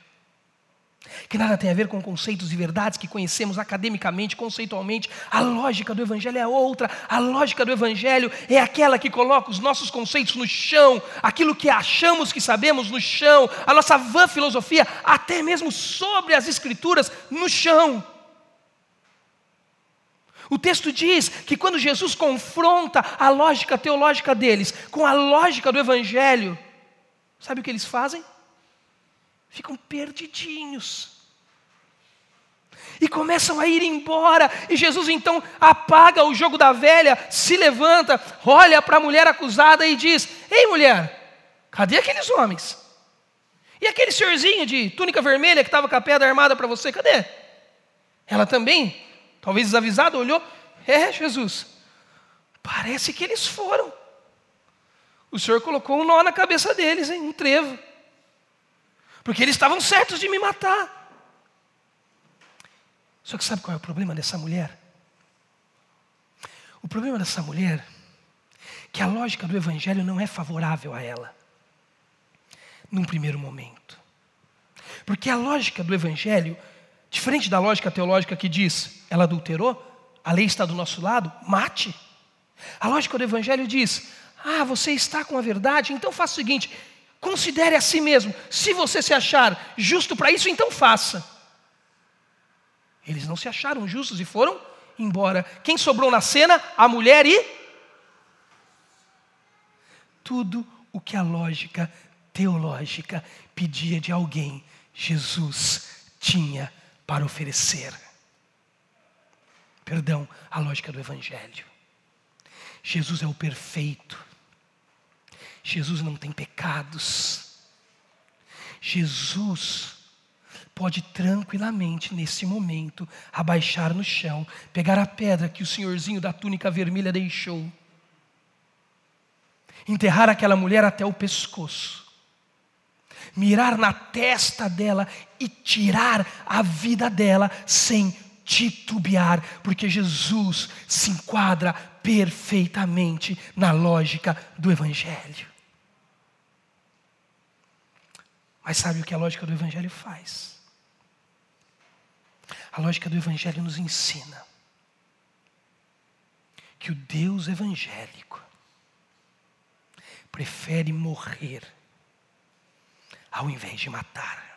[1.29, 5.11] Que nada tem a ver com conceitos e verdades que conhecemos academicamente, conceitualmente.
[5.31, 6.91] A lógica do Evangelho é outra.
[7.09, 11.69] A lógica do Evangelho é aquela que coloca os nossos conceitos no chão, aquilo que
[11.71, 17.49] achamos que sabemos no chão, a nossa vã filosofia, até mesmo sobre as Escrituras, no
[17.49, 18.03] chão.
[20.51, 25.79] O texto diz que quando Jesus confronta a lógica teológica deles com a lógica do
[25.79, 26.59] Evangelho,
[27.39, 28.25] sabe o que eles fazem?
[29.49, 31.17] Ficam perdidinhos.
[33.01, 34.51] E começam a ir embora.
[34.69, 39.87] E Jesus então apaga o jogo da velha, se levanta, olha para a mulher acusada
[39.87, 41.39] e diz: Ei mulher,
[41.71, 42.77] cadê aqueles homens?
[43.81, 47.25] E aquele senhorzinho de túnica vermelha que estava com a pedra armada para você, cadê?
[48.27, 49.01] Ela também,
[49.41, 50.43] talvez desavisada, olhou:
[50.87, 51.67] É, Jesus,
[52.63, 53.93] parece que eles foram.
[55.31, 57.21] O Senhor colocou um nó na cabeça deles, hein?
[57.21, 57.79] um trevo
[59.29, 60.89] porque eles estavam certos de me matar.
[63.23, 64.75] Só que sabe qual é o problema dessa mulher?
[66.81, 71.37] O problema dessa mulher é que a lógica do evangelho não é favorável a ela
[72.91, 74.01] num primeiro momento.
[75.05, 76.57] Porque a lógica do evangelho,
[77.11, 79.77] diferente da lógica teológica que diz, ela adulterou,
[80.25, 81.95] a lei está do nosso lado, mate.
[82.81, 84.09] A lógica do evangelho diz:
[84.43, 86.71] "Ah, você está com a verdade, então faça o seguinte,
[87.21, 88.35] Considere a si mesmo.
[88.51, 91.27] Se você se achar justo para isso, então faça.
[93.07, 94.61] Eles não se acharam justos e foram
[94.99, 95.43] embora.
[95.65, 96.63] Quem sobrou na cena?
[96.77, 97.59] A mulher e.
[100.23, 101.93] Tudo o que a lógica
[102.33, 106.73] teológica pedia de alguém, Jesus tinha
[107.07, 107.93] para oferecer.
[109.85, 111.65] Perdão, a lógica do Evangelho.
[112.83, 114.28] Jesus é o perfeito.
[115.63, 117.59] Jesus não tem pecados.
[118.81, 119.97] Jesus
[120.75, 126.71] pode tranquilamente, nesse momento, abaixar no chão, pegar a pedra que o senhorzinho da túnica
[126.71, 127.71] vermelha deixou,
[129.89, 132.07] enterrar aquela mulher até o pescoço,
[133.35, 135.09] mirar na testa dela
[135.41, 138.17] e tirar a vida dela sem
[138.49, 145.47] titubear, porque Jesus se enquadra perfeitamente na lógica do Evangelho.
[148.65, 150.59] Mas sabe o que a lógica do Evangelho faz?
[152.73, 154.43] A lógica do Evangelho nos ensina
[156.79, 158.41] que o Deus evangélico
[160.33, 161.63] prefere morrer
[163.31, 164.48] ao invés de matar.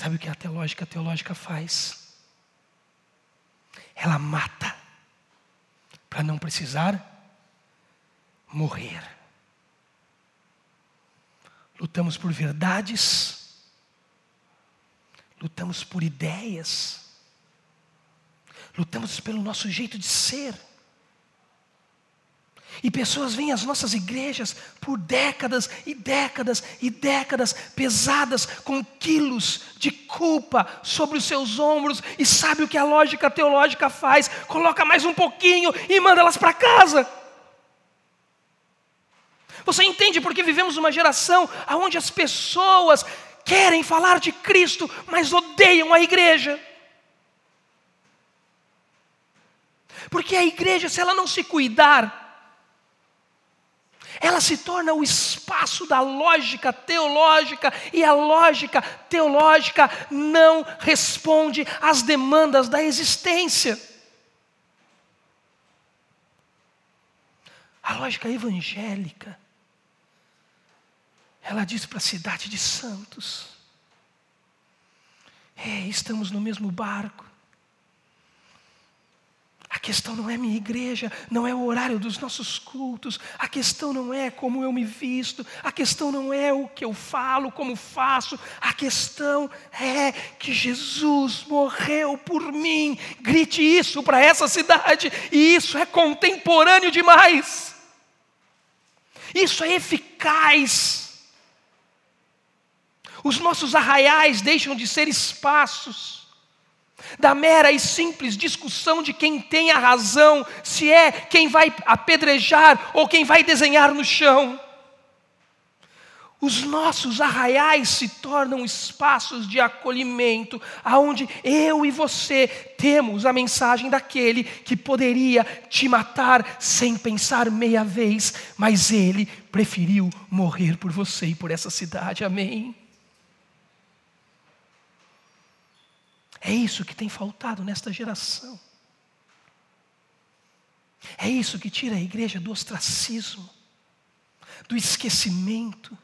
[0.00, 2.14] Sabe o que a teológica teológica faz?
[3.94, 4.74] Ela mata
[6.08, 6.94] para não precisar
[8.48, 9.20] morrer
[11.80, 13.64] lutamos por verdades,
[15.40, 17.06] lutamos por ideias,
[18.76, 20.54] lutamos pelo nosso jeito de ser.
[22.82, 29.62] E pessoas vêm às nossas igrejas por décadas e décadas e décadas, pesadas com quilos
[29.76, 34.28] de culpa sobre os seus ombros, e sabe o que a lógica teológica faz?
[34.46, 37.08] Coloca mais um pouquinho e manda elas para casa.
[39.64, 43.04] Você entende porque vivemos uma geração onde as pessoas
[43.44, 46.58] querem falar de Cristo, mas odeiam a igreja?
[50.08, 52.19] Porque a igreja, se ela não se cuidar,
[54.20, 62.02] ela se torna o espaço da lógica teológica, e a lógica teológica não responde às
[62.02, 63.80] demandas da existência.
[67.82, 69.38] A lógica evangélica
[71.42, 73.48] ela diz para a cidade de Santos:
[75.56, 77.29] Ei, estamos no mesmo barco.
[79.80, 83.94] A questão não é minha igreja, não é o horário dos nossos cultos, a questão
[83.94, 87.74] não é como eu me visto, a questão não é o que eu falo, como
[87.74, 92.98] faço, a questão é que Jesus morreu por mim.
[93.22, 97.74] Grite isso para essa cidade, e isso é contemporâneo demais,
[99.34, 101.24] isso é eficaz.
[103.24, 106.19] Os nossos arraiais deixam de ser espaços
[107.18, 112.90] da mera e simples discussão de quem tem a razão, se é quem vai apedrejar
[112.94, 114.58] ou quem vai desenhar no chão.
[116.40, 122.48] Os nossos arraiais se tornam espaços de acolhimento, aonde eu e você
[122.78, 130.08] temos a mensagem daquele que poderia te matar sem pensar meia vez, mas ele preferiu
[130.30, 132.24] morrer por você e por essa cidade.
[132.24, 132.79] Amém.
[136.40, 138.58] É isso que tem faltado nesta geração.
[141.18, 143.48] É isso que tira a igreja do ostracismo,
[144.68, 145.96] do esquecimento,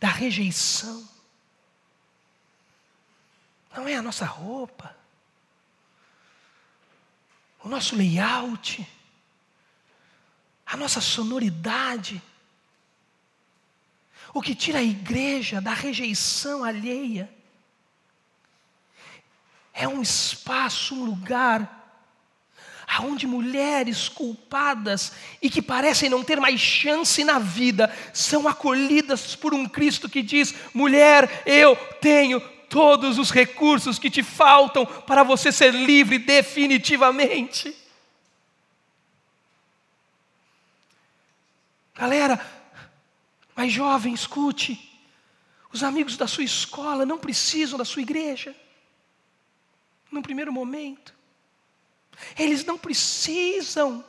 [0.00, 1.08] da rejeição.
[3.74, 4.96] Não é a nossa roupa,
[7.62, 8.86] o nosso layout,
[10.66, 12.22] a nossa sonoridade.
[14.34, 17.32] O que tira a igreja da rejeição alheia
[19.72, 21.82] é um espaço, um lugar
[22.86, 29.54] aonde mulheres culpadas e que parecem não ter mais chance na vida são acolhidas por
[29.54, 35.50] um Cristo que diz: mulher, eu tenho todos os recursos que te faltam para você
[35.50, 37.74] ser livre definitivamente.
[41.94, 42.44] Galera,
[43.54, 44.90] mais jovem, escute.
[45.72, 48.54] Os amigos da sua escola não precisam da sua igreja.
[50.12, 51.12] No primeiro momento.
[52.38, 54.04] Eles não precisam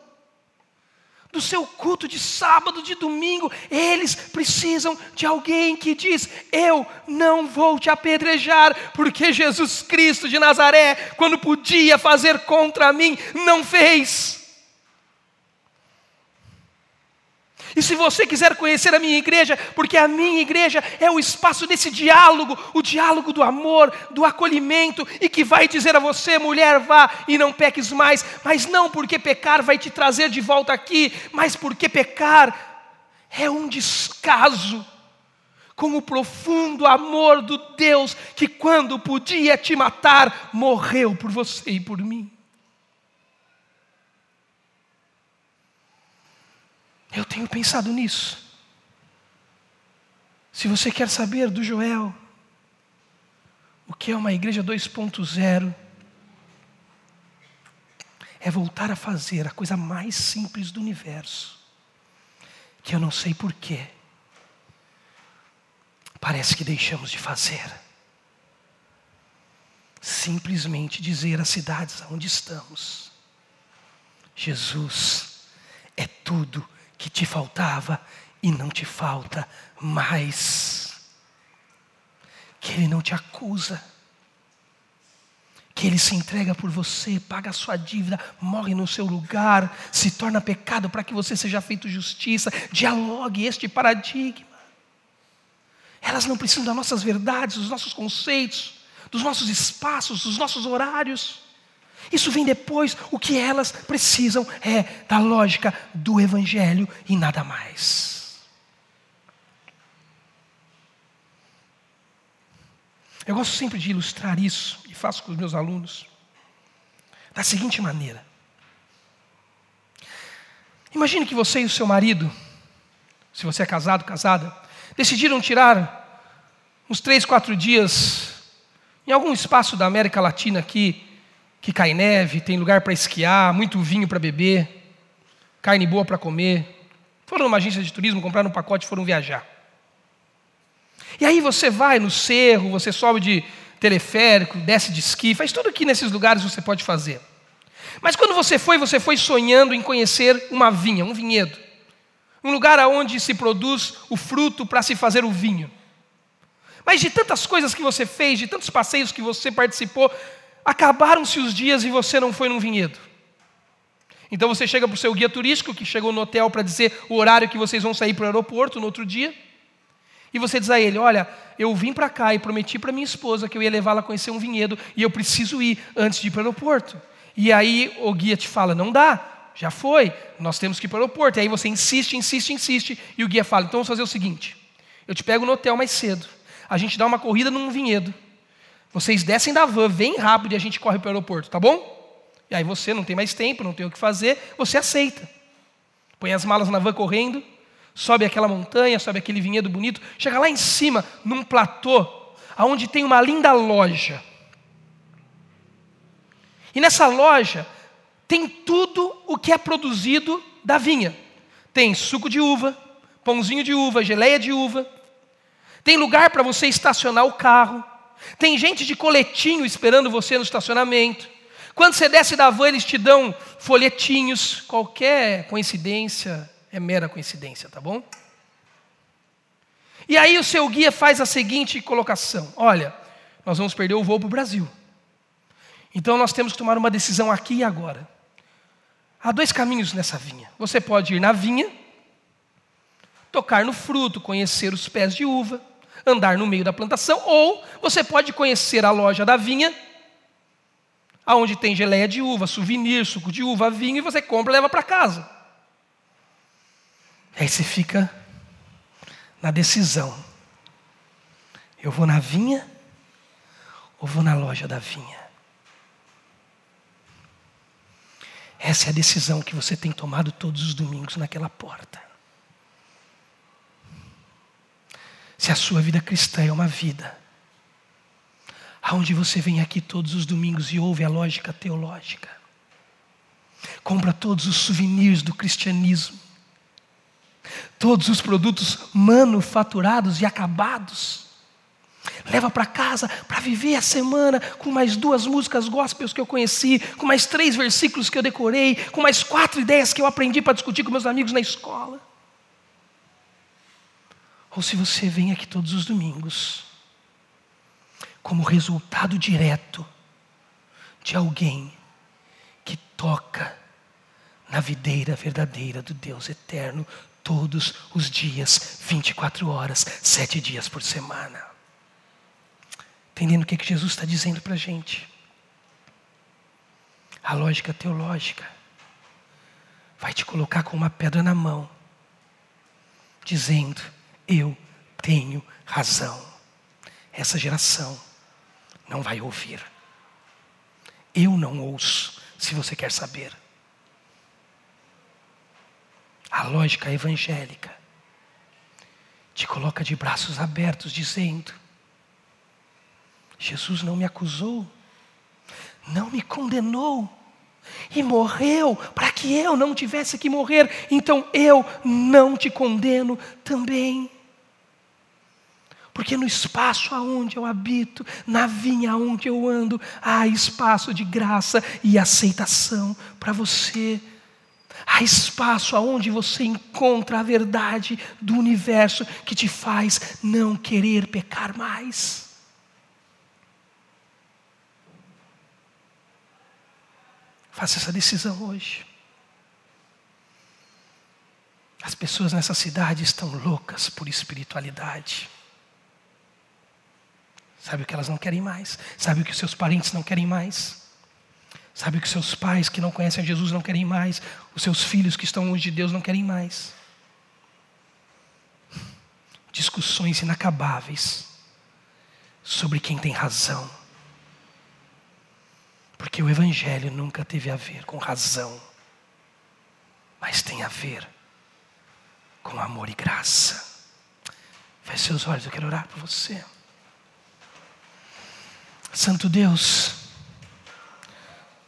[1.33, 7.47] do seu culto de sábado, de domingo, eles precisam de alguém que diz: Eu não
[7.47, 14.42] vou te apedrejar, porque Jesus Cristo de Nazaré, quando podia fazer contra mim, não fez.
[17.75, 21.65] E se você quiser conhecer a minha igreja, porque a minha igreja é o espaço
[21.65, 26.79] desse diálogo, o diálogo do amor, do acolhimento, e que vai dizer a você, mulher,
[26.79, 31.11] vá e não peques mais, mas não porque pecar vai te trazer de volta aqui,
[31.31, 32.73] mas porque pecar
[33.29, 34.85] é um descaso
[35.75, 41.79] com o profundo amor do Deus que, quando podia te matar, morreu por você e
[41.79, 42.32] por mim.
[47.13, 48.43] Eu tenho pensado nisso.
[50.51, 52.13] Se você quer saber do Joel,
[53.87, 55.73] o que é uma igreja 2.0,
[58.39, 61.59] é voltar a fazer a coisa mais simples do universo,
[62.83, 63.87] que eu não sei porquê,
[66.19, 67.71] parece que deixamos de fazer.
[70.01, 73.11] Simplesmente dizer às cidades onde estamos:
[74.35, 75.47] Jesus
[75.95, 76.67] é tudo
[77.03, 77.99] que te faltava
[78.41, 79.45] e não te falta
[79.77, 81.01] mais.
[82.61, 83.83] Que Ele não te acusa,
[85.75, 90.11] que Ele se entrega por você, paga a sua dívida, morre no seu lugar, se
[90.11, 92.49] torna pecado para que você seja feito justiça.
[92.71, 94.47] Dialogue este paradigma.
[96.01, 98.75] Elas não precisam das nossas verdades, dos nossos conceitos,
[99.11, 101.42] dos nossos espaços, dos nossos horários.
[102.11, 108.41] Isso vem depois, o que elas precisam é da lógica do Evangelho e nada mais.
[113.25, 116.05] Eu gosto sempre de ilustrar isso, e faço com os meus alunos,
[117.33, 118.23] da seguinte maneira.
[120.93, 122.31] Imagine que você e o seu marido,
[123.33, 124.55] se você é casado, casada,
[124.95, 126.01] decidiram tirar
[126.89, 128.33] uns três, quatro dias
[129.07, 131.12] em algum espaço da América Latina aqui,
[131.63, 134.67] que cai neve, tem lugar para esquiar, muito vinho para beber,
[135.61, 136.85] carne boa para comer.
[137.25, 139.47] Foram numa agência de turismo, compraram um pacote e foram viajar.
[141.21, 143.45] E aí você vai no cerro, você sobe de
[143.79, 147.21] teleférico, desce de esqui, faz tudo que nesses lugares você pode fazer.
[148.01, 151.57] Mas quando você foi, você foi sonhando em conhecer uma vinha, um vinhedo.
[152.43, 155.71] Um lugar onde se produz o fruto para se fazer o vinho.
[156.85, 160.11] Mas de tantas coisas que você fez, de tantos passeios que você participou,
[160.65, 162.97] Acabaram-se os dias e você não foi num vinhedo.
[164.31, 167.15] Então você chega para o seu guia turístico, que chegou no hotel para dizer o
[167.17, 169.33] horário que vocês vão sair para o aeroporto no outro dia.
[170.33, 173.47] E você diz a ele: Olha, eu vim para cá e prometi para minha esposa
[173.47, 176.31] que eu ia levá-la a conhecer um vinhedo e eu preciso ir antes de ir
[176.31, 176.99] para o aeroporto.
[177.37, 180.97] E aí o guia te fala: Não dá, já foi, nós temos que ir para
[180.97, 181.37] o aeroporto.
[181.37, 182.97] E aí você insiste, insiste, insiste.
[183.15, 184.57] E o guia fala: Então vamos fazer o seguinte:
[185.07, 186.25] eu te pego no hotel mais cedo,
[186.67, 188.11] a gente dá uma corrida num vinhedo.
[188.93, 191.91] Vocês descem da van, vem rápido e a gente corre para o aeroporto, tá bom?
[192.49, 195.27] E aí você não tem mais tempo, não tem o que fazer, você aceita.
[196.19, 197.43] Põe as malas na van correndo,
[197.95, 202.07] sobe aquela montanha, sobe aquele vinhedo bonito, chega lá em cima, num platô,
[202.55, 204.23] aonde tem uma linda loja.
[206.75, 207.65] E nessa loja
[208.27, 211.15] tem tudo o que é produzido da vinha.
[211.73, 212.77] Tem suco de uva,
[213.23, 214.87] pãozinho de uva, geleia de uva.
[215.83, 217.83] Tem lugar para você estacionar o carro.
[218.37, 221.29] Tem gente de coletinho esperando você no estacionamento.
[221.75, 224.61] Quando você desce da van, eles te dão folhetinhos.
[224.61, 228.03] Qualquer coincidência é mera coincidência, tá bom?
[230.07, 232.93] E aí o seu guia faz a seguinte colocação: Olha,
[233.45, 234.67] nós vamos perder o voo para o Brasil.
[235.95, 238.07] Então nós temos que tomar uma decisão aqui e agora.
[239.23, 240.51] Há dois caminhos nessa vinha.
[240.59, 241.71] Você pode ir na vinha,
[243.31, 245.61] tocar no fruto, conhecer os pés de uva,
[246.05, 249.73] andar no meio da plantação, ou você pode conhecer a loja da vinha,
[251.25, 254.69] aonde tem geleia de uva, souvenir, suco de uva, vinho, e você compra e leva
[254.69, 255.29] para casa.
[257.35, 258.13] Aí você fica
[259.41, 260.15] na decisão.
[261.81, 262.65] Eu vou na vinha
[263.99, 265.23] ou vou na loja da vinha?
[268.59, 272.01] Essa é a decisão que você tem tomado todos os domingos naquela porta.
[275.43, 277.17] Se a sua vida cristã é uma vida
[278.81, 282.29] aonde você vem aqui todos os domingos e ouve a lógica teológica,
[283.83, 286.17] compra todos os souvenirs do cristianismo,
[287.77, 291.27] todos os produtos manufaturados e acabados,
[292.31, 296.79] Leva para casa para viver a semana com mais duas músicas gospels que eu conheci,
[296.97, 300.53] com mais três versículos que eu decorei, com mais quatro ideias que eu aprendi para
[300.53, 301.99] discutir com meus amigos na escola.
[304.55, 306.65] Ou se você vem aqui todos os domingos,
[308.21, 309.85] como resultado direto
[311.03, 311.73] de alguém
[312.63, 313.57] que toca
[314.47, 316.85] na videira verdadeira do Deus eterno
[317.23, 321.43] todos os dias, 24 horas, sete dias por semana.
[323.11, 325.07] Entendendo o que, que Jesus está dizendo para a gente.
[327.23, 328.47] A lógica teológica
[329.99, 331.69] vai te colocar com uma pedra na mão,
[333.23, 333.81] dizendo:
[334.27, 334.57] Eu
[335.01, 336.25] tenho razão.
[337.11, 337.99] Essa geração
[338.87, 339.63] não vai ouvir.
[341.13, 343.35] Eu não ouço, se você quer saber.
[346.31, 347.71] A lógica evangélica
[349.35, 351.53] te coloca de braços abertos, dizendo:
[353.37, 354.67] Jesus não me acusou,
[355.87, 357.22] não me condenou
[357.95, 364.09] e morreu para que eu não tivesse que morrer, então eu não te condeno também.
[365.93, 371.63] Porque no espaço aonde eu habito, na vinha aonde eu ando, há espaço de graça
[371.83, 374.01] e aceitação para você.
[374.87, 381.55] Há espaço aonde você encontra a verdade do universo que te faz não querer pecar
[381.55, 382.22] mais.
[387.63, 388.85] Faça essa decisão hoje.
[391.81, 395.29] As pessoas nessa cidade estão loucas por espiritualidade.
[397.61, 398.77] Sabe o que elas não querem mais?
[398.97, 400.81] Sabe o que seus parentes não querem mais?
[401.73, 404.21] Sabe o que seus pais que não conhecem Jesus não querem mais?
[404.53, 406.73] Os seus filhos que estão longe de Deus não querem mais?
[409.53, 411.29] Discussões inacabáveis
[412.43, 413.82] sobre quem tem razão
[416.03, 418.61] porque o Evangelho nunca teve a ver com razão,
[420.19, 421.07] mas tem a ver
[422.43, 423.85] com amor e graça.
[424.83, 426.43] Feche seus olhos, eu quero orar por você.
[428.91, 429.95] Santo Deus,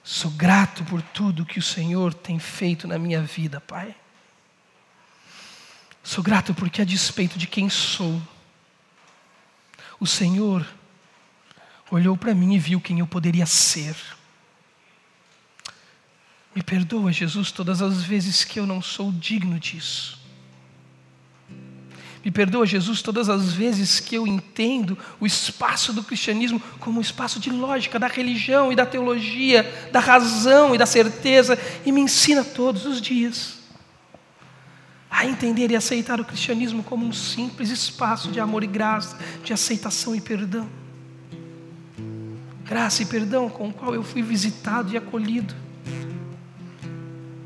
[0.03, 3.95] sou grato por tudo que o Senhor tem feito na minha vida, Pai.
[6.03, 8.21] Sou grato porque, a despeito de quem sou,
[9.97, 10.67] o Senhor
[11.89, 13.95] olhou para mim e viu quem eu poderia ser.
[16.55, 20.17] Me perdoa, Jesus, todas as vezes que eu não sou digno disso.
[22.23, 27.01] Me perdoa, Jesus, todas as vezes que eu entendo o espaço do cristianismo como um
[27.01, 31.99] espaço de lógica, da religião e da teologia, da razão e da certeza, e me
[31.99, 33.55] ensina todos os dias
[35.09, 39.53] a entender e aceitar o cristianismo como um simples espaço de amor e graça, de
[39.53, 40.69] aceitação e perdão.
[42.63, 45.64] Graça e perdão com o qual eu fui visitado e acolhido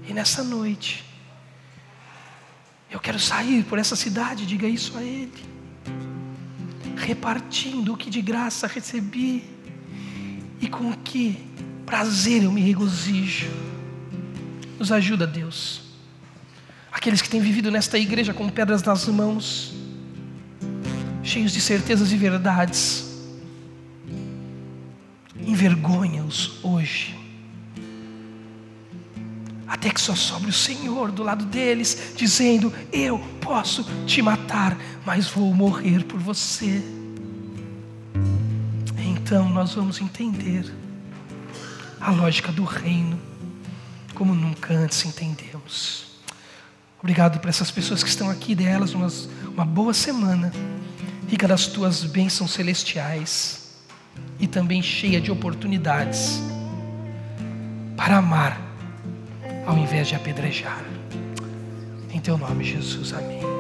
[0.10, 1.05] e nessa noite,
[2.89, 5.32] eu quero sair por essa cidade, diga isso a Ele,
[6.97, 9.43] repartindo o que de graça recebi
[10.60, 11.38] e com que
[11.86, 13.51] prazer eu me regozijo.
[14.80, 15.82] Nos ajuda, Deus.
[16.91, 19.76] Aqueles que têm vivido nesta igreja com pedras nas mãos,
[21.22, 23.05] cheios de certezas e verdades,
[25.45, 27.18] envergonha-os hoje
[29.70, 35.28] até que só sobre o Senhor do lado deles, dizendo: Eu posso te matar, mas
[35.28, 36.84] vou morrer por você.
[38.97, 40.74] Então nós vamos entender
[42.01, 43.20] a lógica do reino
[44.15, 46.07] como nunca antes entendemos.
[46.99, 49.07] Obrigado por essas pessoas que estão aqui, delas uma,
[49.53, 50.51] uma boa semana,
[51.30, 53.70] rica das tuas bênçãos celestiais
[54.39, 56.41] e também cheia de oportunidades
[57.95, 58.68] para amar,
[59.70, 60.84] ao invés de apedrejar.
[62.11, 63.59] Em teu nome, Jesus, amém.